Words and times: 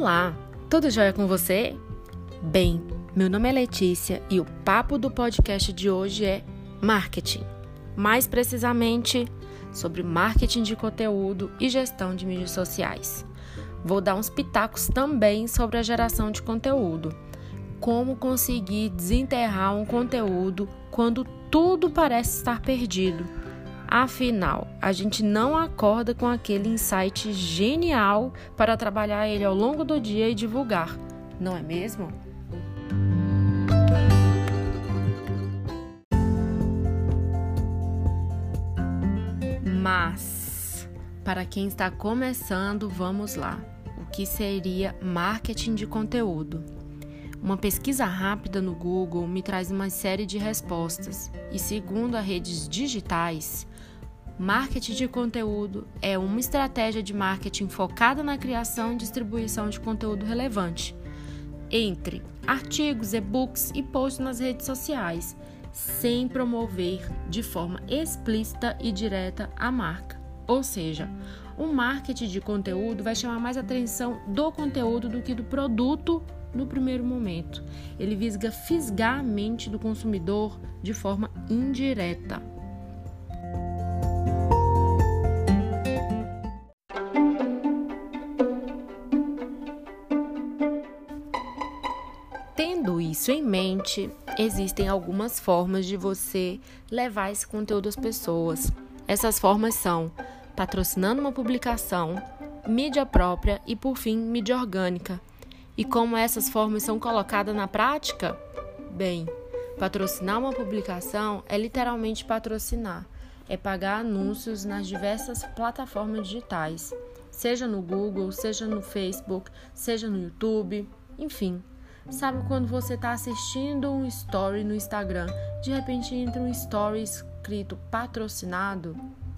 Olá, 0.00 0.32
tudo 0.70 0.88
jóia 0.92 1.12
com 1.12 1.26
você? 1.26 1.74
Bem, 2.40 2.80
meu 3.16 3.28
nome 3.28 3.48
é 3.48 3.52
Letícia 3.52 4.22
e 4.30 4.38
o 4.38 4.44
papo 4.64 4.96
do 4.96 5.10
podcast 5.10 5.72
de 5.72 5.90
hoje 5.90 6.24
é 6.24 6.44
marketing. 6.80 7.42
Mais 7.96 8.24
precisamente, 8.24 9.26
sobre 9.72 10.04
marketing 10.04 10.62
de 10.62 10.76
conteúdo 10.76 11.50
e 11.58 11.68
gestão 11.68 12.14
de 12.14 12.24
mídias 12.24 12.52
sociais. 12.52 13.26
Vou 13.84 14.00
dar 14.00 14.14
uns 14.14 14.30
pitacos 14.30 14.86
também 14.86 15.48
sobre 15.48 15.78
a 15.78 15.82
geração 15.82 16.30
de 16.30 16.42
conteúdo. 16.42 17.12
Como 17.80 18.14
conseguir 18.14 18.90
desenterrar 18.90 19.74
um 19.74 19.84
conteúdo 19.84 20.68
quando 20.92 21.24
tudo 21.50 21.90
parece 21.90 22.38
estar 22.38 22.60
perdido 22.60 23.24
Afinal, 23.90 24.68
a 24.82 24.92
gente 24.92 25.22
não 25.22 25.56
acorda 25.56 26.14
com 26.14 26.26
aquele 26.26 26.68
insight 26.68 27.32
genial 27.32 28.34
para 28.54 28.76
trabalhar 28.76 29.26
ele 29.26 29.42
ao 29.42 29.54
longo 29.54 29.82
do 29.82 29.98
dia 29.98 30.28
e 30.28 30.34
divulgar, 30.34 30.94
não 31.40 31.56
é 31.56 31.62
mesmo? 31.62 32.12
Mas, 39.64 40.86
para 41.24 41.46
quem 41.46 41.66
está 41.66 41.90
começando, 41.90 42.90
vamos 42.90 43.36
lá. 43.36 43.58
O 43.96 44.04
que 44.10 44.26
seria 44.26 44.94
marketing 45.00 45.74
de 45.74 45.86
conteúdo? 45.86 46.77
Uma 47.42 47.56
pesquisa 47.56 48.04
rápida 48.04 48.60
no 48.60 48.74
Google 48.74 49.26
me 49.26 49.42
traz 49.42 49.70
uma 49.70 49.90
série 49.90 50.26
de 50.26 50.38
respostas, 50.38 51.30
e 51.52 51.58
segundo 51.58 52.16
as 52.16 52.24
redes 52.24 52.68
digitais, 52.68 53.66
Marketing 54.38 54.92
de 54.92 55.08
conteúdo 55.08 55.88
é 56.00 56.16
uma 56.16 56.38
estratégia 56.38 57.02
de 57.02 57.12
marketing 57.12 57.66
focada 57.68 58.22
na 58.22 58.38
criação 58.38 58.92
e 58.92 58.96
distribuição 58.96 59.68
de 59.68 59.80
conteúdo 59.80 60.24
relevante, 60.24 60.94
entre 61.68 62.22
artigos, 62.46 63.14
e-books 63.14 63.72
e 63.74 63.82
posts 63.82 64.24
nas 64.24 64.38
redes 64.38 64.64
sociais, 64.64 65.36
sem 65.72 66.28
promover 66.28 67.10
de 67.28 67.42
forma 67.42 67.82
explícita 67.88 68.78
e 68.80 68.92
direta 68.92 69.50
a 69.56 69.72
marca. 69.72 70.20
Ou 70.46 70.62
seja, 70.62 71.10
o 71.56 71.66
marketing 71.66 72.28
de 72.28 72.40
conteúdo 72.40 73.02
vai 73.02 73.16
chamar 73.16 73.40
mais 73.40 73.56
atenção 73.56 74.20
do 74.28 74.52
conteúdo 74.52 75.08
do 75.08 75.20
que 75.20 75.34
do 75.34 75.42
produto 75.42 76.22
no 76.58 76.66
primeiro 76.66 77.04
momento. 77.04 77.62
Ele 77.98 78.16
visga 78.16 78.50
fisgar 78.50 79.20
a 79.20 79.22
mente 79.22 79.70
do 79.70 79.78
consumidor 79.78 80.58
de 80.82 80.92
forma 80.92 81.30
indireta. 81.48 82.42
Tendo 92.56 93.00
isso 93.00 93.30
em 93.30 93.42
mente, 93.42 94.10
existem 94.36 94.88
algumas 94.88 95.38
formas 95.38 95.86
de 95.86 95.96
você 95.96 96.58
levar 96.90 97.30
esse 97.30 97.46
conteúdo 97.46 97.88
às 97.88 97.94
pessoas. 97.94 98.72
Essas 99.06 99.38
formas 99.38 99.74
são 99.76 100.10
patrocinando 100.56 101.20
uma 101.20 101.30
publicação, 101.30 102.20
mídia 102.66 103.06
própria 103.06 103.60
e, 103.64 103.76
por 103.76 103.96
fim, 103.96 104.18
mídia 104.18 104.56
orgânica. 104.56 105.20
E 105.78 105.84
como 105.84 106.16
essas 106.16 106.48
formas 106.48 106.82
são 106.82 106.98
colocadas 106.98 107.54
na 107.54 107.68
prática? 107.68 108.36
Bem, 108.90 109.28
patrocinar 109.78 110.36
uma 110.36 110.52
publicação 110.52 111.44
é 111.48 111.56
literalmente 111.56 112.24
patrocinar, 112.24 113.06
é 113.48 113.56
pagar 113.56 114.00
anúncios 114.00 114.64
nas 114.64 114.88
diversas 114.88 115.44
plataformas 115.54 116.26
digitais, 116.26 116.92
seja 117.30 117.68
no 117.68 117.80
Google, 117.80 118.32
seja 118.32 118.66
no 118.66 118.82
Facebook, 118.82 119.52
seja 119.72 120.10
no 120.10 120.20
YouTube, 120.20 120.90
enfim. 121.16 121.62
Sabe 122.10 122.42
quando 122.48 122.66
você 122.66 122.94
está 122.94 123.12
assistindo 123.12 123.88
um 123.88 124.04
story 124.04 124.64
no 124.64 124.74
Instagram, 124.74 125.28
de 125.62 125.70
repente 125.70 126.12
entra 126.12 126.42
um 126.42 126.50
story 126.50 127.04
escrito 127.04 127.78
patrocinado? 127.88 128.96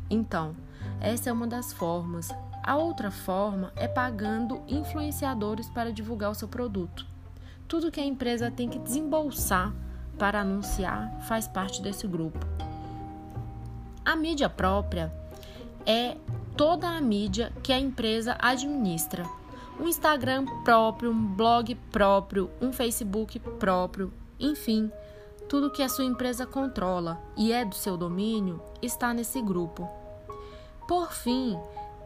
Então, 0.09 0.57
essa 1.03 1.29
é 1.29 1.33
uma 1.35 1.47
das 1.47 1.71
formas. 1.71 2.31
A 2.63 2.77
outra 2.77 3.11
forma 3.11 3.73
é 3.77 3.89
pagando 3.89 4.63
influenciadores 4.69 5.69
para 5.69 5.93
divulgar 5.93 6.31
o 6.31 6.35
seu 6.35 6.49
produto. 6.49 7.07
Tudo 7.67 7.91
que 7.91 8.01
a 8.01 8.05
empresa 8.05 8.51
tem 8.51 8.69
que 8.69 8.79
desembolsar 8.79 9.73
para 10.19 10.41
anunciar 10.41 11.11
faz 11.29 11.47
parte 11.49 11.81
desse 11.81 12.07
grupo. 12.07 12.47
A 14.05 14.15
mídia 14.17 14.49
própria 14.49 15.13
é 15.87 16.17
toda 16.57 16.89
a 16.89 17.01
mídia 17.01 17.53
que 17.63 17.73
a 17.73 17.79
empresa 17.79 18.37
administra 18.41 19.25
um 19.81 19.89
Instagram 19.89 20.45
próprio, 20.63 21.11
um 21.11 21.27
blog 21.35 21.75
próprio, 21.91 22.51
um 22.61 22.71
Facebook 22.71 23.39
próprio, 23.39 24.13
enfim, 24.39 24.93
tudo 25.49 25.71
que 25.71 25.83
a 25.83 25.89
sua 25.89 26.05
empresa 26.05 26.47
controla 26.47 27.19
e 27.35 27.51
é 27.51 27.65
do 27.65 27.75
seu 27.75 27.97
domínio 27.97 28.63
está 28.83 29.15
nesse 29.15 29.41
grupo. 29.41 29.89
Por 30.87 31.11
fim, 31.13 31.59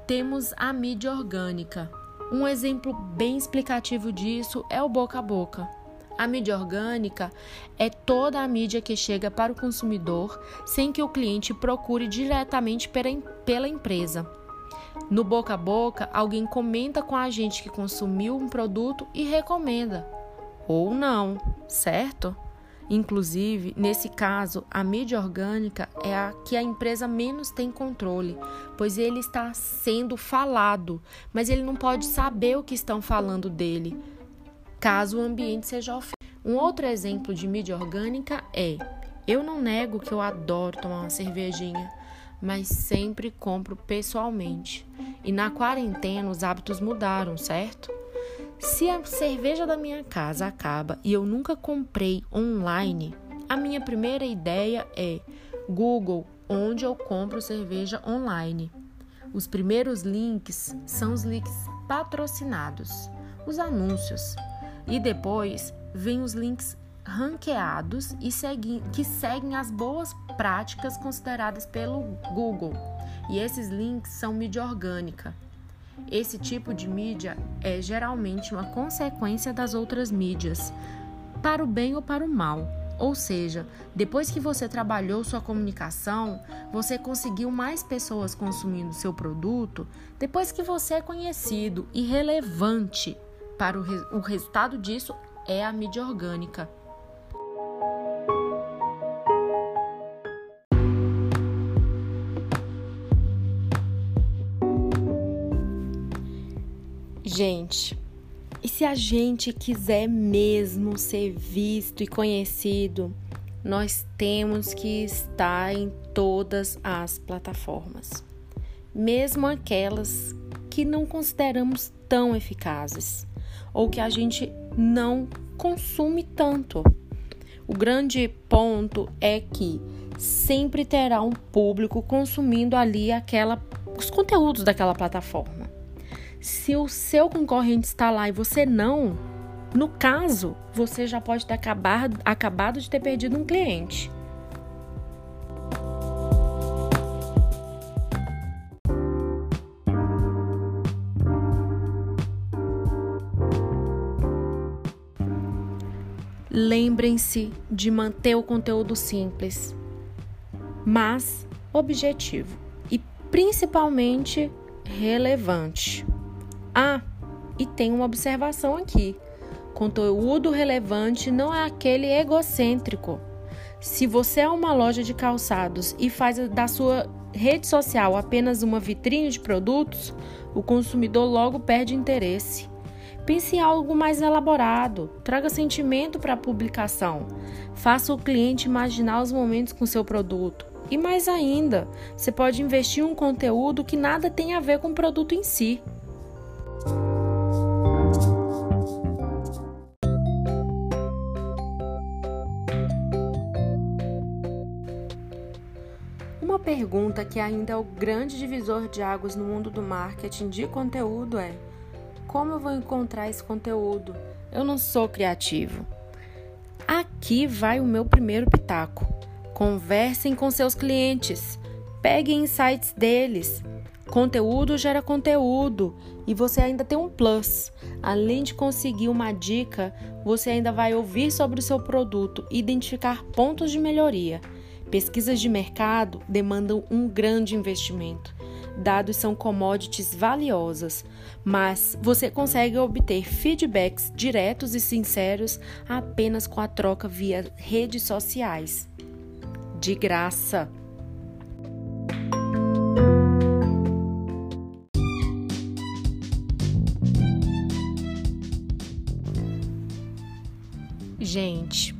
temos 0.06 0.52
a 0.56 0.72
mídia 0.72 1.12
orgânica. 1.12 1.90
Um 2.30 2.46
exemplo 2.46 2.92
bem 2.92 3.36
explicativo 3.36 4.12
disso 4.12 4.64
é 4.68 4.82
o 4.82 4.88
boca 4.88 5.18
a 5.18 5.22
boca. 5.22 5.68
A 6.16 6.26
mídia 6.26 6.56
orgânica 6.56 7.32
é 7.78 7.88
toda 7.88 8.40
a 8.40 8.46
mídia 8.46 8.80
que 8.80 8.96
chega 8.96 9.30
para 9.30 9.52
o 9.52 9.56
consumidor 9.56 10.40
sem 10.64 10.92
que 10.92 11.02
o 11.02 11.08
cliente 11.08 11.52
procure 11.52 12.06
diretamente 12.06 12.88
pela 12.88 13.68
empresa. 13.68 14.30
No 15.10 15.24
boca 15.24 15.54
a 15.54 15.56
boca, 15.56 16.08
alguém 16.12 16.46
comenta 16.46 17.02
com 17.02 17.16
a 17.16 17.28
gente 17.30 17.62
que 17.62 17.68
consumiu 17.68 18.36
um 18.36 18.48
produto 18.48 19.06
e 19.12 19.24
recomenda. 19.24 20.06
Ou 20.68 20.94
não, 20.94 21.36
certo? 21.66 22.36
Inclusive, 22.88 23.74
nesse 23.76 24.08
caso, 24.08 24.64
a 24.70 24.84
mídia 24.84 25.18
orgânica 25.18 25.88
é 26.02 26.14
a 26.14 26.32
que 26.44 26.56
a 26.56 26.62
empresa 26.62 27.08
menos 27.08 27.50
tem 27.50 27.70
controle, 27.70 28.36
pois 28.76 28.98
ele 28.98 29.20
está 29.20 29.54
sendo 29.54 30.16
falado, 30.16 31.00
mas 31.32 31.48
ele 31.48 31.62
não 31.62 31.74
pode 31.74 32.04
saber 32.04 32.56
o 32.56 32.62
que 32.62 32.74
estão 32.74 33.00
falando 33.00 33.48
dele, 33.48 33.96
caso 34.78 35.18
o 35.18 35.22
ambiente 35.22 35.66
seja 35.66 35.96
ofensivo. 35.96 36.14
Um 36.44 36.56
outro 36.56 36.84
exemplo 36.86 37.32
de 37.32 37.48
mídia 37.48 37.76
orgânica 37.76 38.44
é: 38.52 38.76
eu 39.26 39.42
não 39.42 39.60
nego 39.60 39.98
que 39.98 40.12
eu 40.12 40.20
adoro 40.20 40.78
tomar 40.78 41.00
uma 41.00 41.10
cervejinha 41.10 41.90
mas 42.44 42.68
sempre 42.68 43.30
compro 43.30 43.74
pessoalmente. 43.74 44.86
E 45.24 45.32
na 45.32 45.50
quarentena 45.50 46.28
os 46.28 46.44
hábitos 46.44 46.78
mudaram, 46.78 47.38
certo? 47.38 47.90
Se 48.64 48.88
a 48.88 49.04
cerveja 49.04 49.66
da 49.66 49.76
minha 49.76 50.02
casa 50.02 50.46
acaba 50.46 50.98
e 51.04 51.12
eu 51.12 51.26
nunca 51.26 51.54
comprei 51.54 52.24
online, 52.32 53.14
a 53.46 53.58
minha 53.58 53.78
primeira 53.78 54.24
ideia 54.24 54.86
é 54.96 55.20
Google, 55.68 56.26
onde 56.48 56.82
eu 56.82 56.96
compro 56.96 57.42
cerveja 57.42 58.02
online. 58.06 58.72
Os 59.34 59.46
primeiros 59.46 60.00
links 60.00 60.74
são 60.86 61.12
os 61.12 61.24
links 61.24 61.52
patrocinados, 61.86 63.10
os 63.46 63.58
anúncios. 63.58 64.34
E 64.86 64.98
depois 64.98 65.74
vem 65.94 66.22
os 66.22 66.32
links 66.32 66.74
ranqueados 67.04 68.16
e 68.18 68.32
segui 68.32 68.82
que 68.94 69.04
seguem 69.04 69.56
as 69.56 69.70
boas 69.70 70.14
práticas 70.38 70.96
consideradas 70.96 71.66
pelo 71.66 72.00
Google. 72.32 72.72
E 73.28 73.38
esses 73.38 73.68
links 73.68 74.12
são 74.12 74.32
mídia 74.32 74.64
orgânica. 74.64 75.34
Esse 76.10 76.38
tipo 76.38 76.74
de 76.74 76.88
mídia 76.88 77.36
é 77.60 77.80
geralmente 77.80 78.54
uma 78.54 78.64
consequência 78.64 79.52
das 79.52 79.74
outras 79.74 80.10
mídias, 80.10 80.72
para 81.42 81.62
o 81.62 81.66
bem 81.66 81.94
ou 81.94 82.02
para 82.02 82.24
o 82.24 82.28
mal. 82.28 82.66
Ou 82.98 83.14
seja, 83.14 83.66
depois 83.94 84.30
que 84.30 84.38
você 84.38 84.68
trabalhou 84.68 85.24
sua 85.24 85.40
comunicação, 85.40 86.40
você 86.72 86.96
conseguiu 86.96 87.50
mais 87.50 87.82
pessoas 87.82 88.34
consumindo 88.34 88.94
seu 88.94 89.12
produto, 89.12 89.86
depois 90.18 90.52
que 90.52 90.62
você 90.62 90.94
é 90.94 91.00
conhecido 91.00 91.88
e 91.92 92.02
relevante 92.02 93.16
para 93.58 93.78
o, 93.78 93.82
re 93.82 93.96
o 94.12 94.20
resultado 94.20 94.78
disso 94.78 95.14
é 95.46 95.64
a 95.64 95.72
mídia 95.72 96.06
orgânica. 96.06 96.68
Gente, 107.36 107.98
e 108.62 108.68
se 108.68 108.84
a 108.84 108.94
gente 108.94 109.52
quiser 109.52 110.06
mesmo 110.06 110.96
ser 110.96 111.32
visto 111.32 112.00
e 112.00 112.06
conhecido, 112.06 113.12
nós 113.64 114.06
temos 114.16 114.72
que 114.72 115.02
estar 115.02 115.74
em 115.74 115.90
todas 116.14 116.78
as 116.84 117.18
plataformas, 117.18 118.22
mesmo 118.94 119.48
aquelas 119.48 120.32
que 120.70 120.84
não 120.84 121.04
consideramos 121.04 121.92
tão 122.08 122.36
eficazes 122.36 123.26
ou 123.72 123.90
que 123.90 123.98
a 123.98 124.08
gente 124.08 124.52
não 124.78 125.26
consome 125.58 126.22
tanto. 126.22 126.84
O 127.66 127.74
grande 127.74 128.28
ponto 128.48 129.08
é 129.20 129.40
que 129.40 129.80
sempre 130.20 130.84
terá 130.84 131.20
um 131.20 131.32
público 131.32 132.00
consumindo 132.00 132.76
ali 132.76 133.10
aquela 133.10 133.60
os 133.98 134.08
conteúdos 134.08 134.62
daquela 134.62 134.94
plataforma. 134.94 135.63
Se 136.44 136.76
o 136.76 136.86
seu 136.88 137.30
concorrente 137.30 137.86
está 137.86 138.10
lá 138.10 138.28
e 138.28 138.32
você 138.32 138.66
não, 138.66 139.16
no 139.74 139.88
caso, 139.88 140.54
você 140.74 141.06
já 141.06 141.18
pode 141.18 141.46
ter 141.46 141.54
acabado, 141.54 142.20
acabado 142.22 142.78
de 142.78 142.90
ter 142.90 143.00
perdido 143.00 143.38
um 143.38 143.46
cliente. 143.46 144.10
Lembrem-se 156.50 157.50
de 157.70 157.90
manter 157.90 158.34
o 158.34 158.42
conteúdo 158.42 158.94
simples, 158.94 159.74
mas 160.84 161.46
objetivo 161.72 162.54
e 162.90 162.98
principalmente 163.30 164.52
relevante. 164.84 166.04
Ah, 166.74 167.00
e 167.58 167.66
tem 167.66 167.92
uma 167.92 168.04
observação 168.04 168.76
aqui. 168.76 169.16
Conteúdo 169.74 170.50
relevante 170.50 171.30
não 171.30 171.54
é 171.54 171.64
aquele 171.64 172.06
egocêntrico. 172.06 173.20
Se 173.80 174.06
você 174.06 174.40
é 174.40 174.48
uma 174.48 174.72
loja 174.72 175.02
de 175.02 175.14
calçados 175.14 175.94
e 175.98 176.08
faz 176.08 176.38
da 176.48 176.66
sua 176.66 177.06
rede 177.32 177.66
social 177.66 178.16
apenas 178.16 178.62
uma 178.62 178.80
vitrine 178.80 179.28
de 179.28 179.40
produtos, 179.40 180.14
o 180.54 180.62
consumidor 180.62 181.26
logo 181.26 181.60
perde 181.60 181.94
interesse. 181.94 182.68
Pense 183.26 183.56
em 183.56 183.60
algo 183.60 183.94
mais 183.94 184.20
elaborado, 184.20 185.10
traga 185.22 185.48
sentimento 185.48 186.18
para 186.18 186.34
a 186.34 186.36
publicação, 186.36 187.26
faça 187.74 188.12
o 188.12 188.18
cliente 188.18 188.66
imaginar 188.68 189.22
os 189.22 189.32
momentos 189.32 189.72
com 189.72 189.86
seu 189.86 190.04
produto. 190.04 190.66
E 190.90 190.98
mais 190.98 191.26
ainda, 191.28 191.88
você 192.16 192.30
pode 192.30 192.62
investir 192.62 193.02
em 193.02 193.06
um 193.06 193.14
conteúdo 193.14 193.84
que 193.84 193.96
nada 193.96 194.30
tem 194.30 194.54
a 194.54 194.60
ver 194.60 194.78
com 194.78 194.88
o 194.88 194.94
produto 194.94 195.34
em 195.34 195.42
si. 195.42 195.82
Uma 206.54 206.60
pergunta 206.60 207.24
que 207.24 207.40
ainda 207.40 207.72
é 207.72 207.76
o 207.76 207.82
grande 207.82 208.38
divisor 208.38 208.88
de 208.88 209.02
águas 209.02 209.34
no 209.34 209.44
mundo 209.44 209.72
do 209.72 209.82
marketing 209.82 210.48
de 210.48 210.68
conteúdo 210.68 211.36
é: 211.36 211.52
como 212.28 212.52
eu 212.52 212.60
vou 212.60 212.70
encontrar 212.70 213.28
esse 213.28 213.42
conteúdo? 213.42 214.14
Eu 214.52 214.62
não 214.62 214.78
sou 214.78 215.08
criativo. 215.08 215.84
Aqui 216.86 217.44
vai 217.44 217.80
o 217.80 217.84
meu 217.84 218.04
primeiro 218.04 218.48
pitaco. 218.48 219.04
Conversem 219.52 220.36
com 220.36 220.48
seus 220.48 220.76
clientes, 220.76 221.58
peguem 222.00 222.44
insights 222.44 222.92
deles. 222.92 223.60
Conteúdo 224.06 224.78
gera 224.78 225.02
conteúdo 225.02 225.96
e 226.24 226.34
você 226.34 226.60
ainda 226.60 226.84
tem 226.84 226.96
um 226.96 227.08
plus. 227.08 227.72
Além 228.00 228.44
de 228.44 228.54
conseguir 228.54 229.08
uma 229.08 229.32
dica, 229.32 229.92
você 230.24 230.50
ainda 230.50 230.70
vai 230.70 230.94
ouvir 230.94 231.32
sobre 231.32 231.58
o 231.58 231.62
seu 231.62 231.80
produto 231.80 232.46
e 232.48 232.60
identificar 232.60 233.24
pontos 233.24 233.72
de 233.72 233.78
melhoria. 233.80 234.40
Pesquisas 234.94 235.40
de 235.40 235.48
mercado 235.48 236.22
demandam 236.28 236.84
um 236.88 237.08
grande 237.08 237.56
investimento 237.56 238.32
dados 238.76 239.16
são 239.16 239.34
commodities 239.34 240.14
valiosas, 240.14 241.04
mas 241.44 241.98
você 242.00 242.30
consegue 242.30 242.78
obter 242.78 243.24
feedbacks 243.24 244.12
diretos 244.14 244.72
e 244.72 244.78
sinceros 244.80 245.58
apenas 245.88 246.46
com 246.46 246.60
a 246.60 246.68
troca 246.68 247.08
via 247.08 247.52
redes 247.56 248.04
sociais. 248.04 248.88
De 249.80 249.96
graça. 249.96 250.70
Gente, 261.18 261.92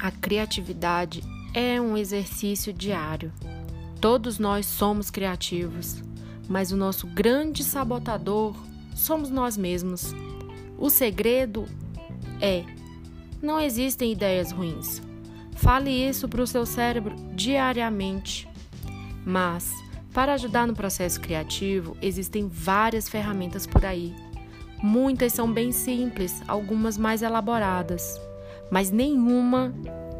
a 0.00 0.10
criatividade 0.10 1.22
é 1.54 1.80
um 1.80 1.96
exercício 1.96 2.72
diário. 2.72 3.32
Todos 4.00 4.38
nós 4.38 4.66
somos 4.66 5.10
criativos 5.10 6.02
mas 6.50 6.72
o 6.72 6.76
nosso 6.76 7.06
grande 7.06 7.62
sabotador 7.62 8.56
somos 8.92 9.30
nós 9.30 9.56
mesmos. 9.56 10.12
O 10.76 10.90
segredo 10.90 11.64
é: 12.40 12.64
não 13.40 13.60
existem 13.60 14.10
ideias 14.10 14.50
ruins. 14.50 15.00
Fale 15.52 15.90
isso 15.90 16.28
para 16.28 16.42
o 16.42 16.46
seu 16.48 16.66
cérebro 16.66 17.14
diariamente. 17.36 18.48
Mas, 19.24 19.72
para 20.12 20.34
ajudar 20.34 20.66
no 20.66 20.74
processo 20.74 21.20
criativo, 21.20 21.96
existem 22.02 22.48
várias 22.48 23.08
ferramentas 23.08 23.64
por 23.64 23.84
aí. 23.84 24.12
Muitas 24.82 25.32
são 25.32 25.52
bem 25.52 25.70
simples, 25.70 26.42
algumas 26.48 26.98
mais 26.98 27.22
elaboradas, 27.22 28.20
mas 28.72 28.90
nenhuma 28.90 29.72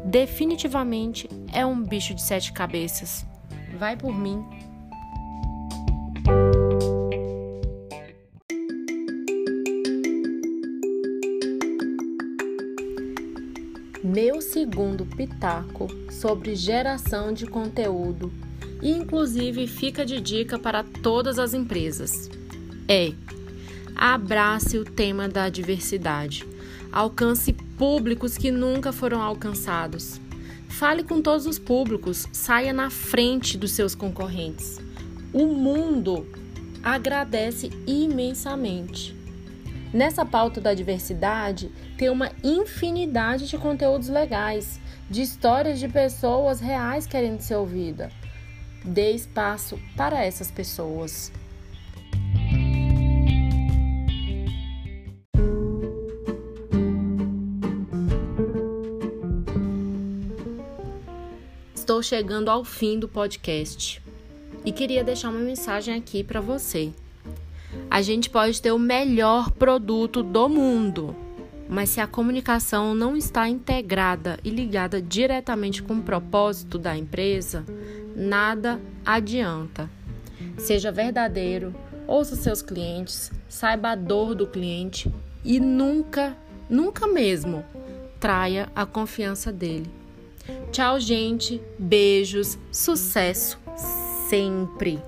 definitivamente 0.05 1.29
é 1.53 1.65
um 1.65 1.81
bicho 1.81 2.13
de 2.13 2.21
sete 2.21 2.51
cabeças. 2.53 3.25
Vai 3.77 3.95
por 3.95 4.13
mim. 4.13 4.43
meu 14.11 14.41
segundo 14.41 15.05
pitaco 15.05 15.87
sobre 16.11 16.53
geração 16.53 17.31
de 17.31 17.45
conteúdo 17.45 18.29
e 18.81 18.91
inclusive 18.91 19.65
fica 19.67 20.05
de 20.05 20.19
dica 20.19 20.59
para 20.59 20.83
todas 20.83 21.39
as 21.39 21.53
empresas. 21.53 22.29
É: 22.89 23.13
abrace 23.95 24.77
o 24.77 24.83
tema 24.83 25.29
da 25.29 25.47
diversidade. 25.47 26.45
Alcance 26.91 27.55
públicos 27.81 28.37
que 28.37 28.51
nunca 28.51 28.93
foram 28.93 29.19
alcançados. 29.19 30.21
Fale 30.69 31.03
com 31.03 31.19
todos 31.19 31.47
os 31.47 31.57
públicos, 31.57 32.27
saia 32.31 32.71
na 32.71 32.91
frente 32.91 33.57
dos 33.57 33.71
seus 33.71 33.95
concorrentes. 33.95 34.77
O 35.33 35.47
mundo 35.47 36.27
agradece 36.83 37.71
imensamente. 37.87 39.15
Nessa 39.91 40.23
pauta 40.23 40.61
da 40.61 40.75
diversidade, 40.75 41.71
tem 41.97 42.07
uma 42.11 42.29
infinidade 42.43 43.47
de 43.47 43.57
conteúdos 43.57 44.09
legais, 44.09 44.79
de 45.09 45.23
histórias 45.23 45.79
de 45.79 45.87
pessoas 45.87 46.59
reais 46.59 47.07
querendo 47.07 47.41
ser 47.41 47.55
ouvida. 47.55 48.11
Dê 48.85 49.09
espaço 49.09 49.79
para 49.97 50.23
essas 50.23 50.51
pessoas. 50.51 51.31
Estou 62.01 62.17
chegando 62.17 62.49
ao 62.49 62.63
fim 62.63 62.97
do 62.97 63.07
podcast 63.07 64.01
e 64.65 64.71
queria 64.71 65.03
deixar 65.03 65.29
uma 65.29 65.37
mensagem 65.37 65.93
aqui 65.93 66.23
para 66.23 66.41
você. 66.41 66.91
A 67.91 68.01
gente 68.01 68.27
pode 68.27 68.59
ter 68.59 68.71
o 68.71 68.79
melhor 68.79 69.51
produto 69.51 70.23
do 70.23 70.49
mundo, 70.49 71.15
mas 71.69 71.91
se 71.91 72.01
a 72.01 72.07
comunicação 72.07 72.95
não 72.95 73.15
está 73.15 73.47
integrada 73.47 74.39
e 74.43 74.49
ligada 74.49 74.99
diretamente 74.99 75.83
com 75.83 75.93
o 75.93 76.01
propósito 76.01 76.79
da 76.79 76.97
empresa, 76.97 77.63
nada 78.15 78.81
adianta. 79.05 79.87
Seja 80.57 80.91
verdadeiro, 80.91 81.71
ouça 82.07 82.35
seus 82.35 82.63
clientes, 82.63 83.31
saiba 83.47 83.91
a 83.91 83.95
dor 83.95 84.33
do 84.33 84.47
cliente 84.47 85.13
e 85.45 85.59
nunca, 85.59 86.35
nunca 86.67 87.05
mesmo 87.05 87.63
traia 88.19 88.71
a 88.75 88.87
confiança 88.87 89.51
dele. 89.51 90.00
Tchau, 90.71 90.99
gente. 90.99 91.61
Beijos. 91.77 92.57
Sucesso 92.71 93.57
sempre. 94.29 94.99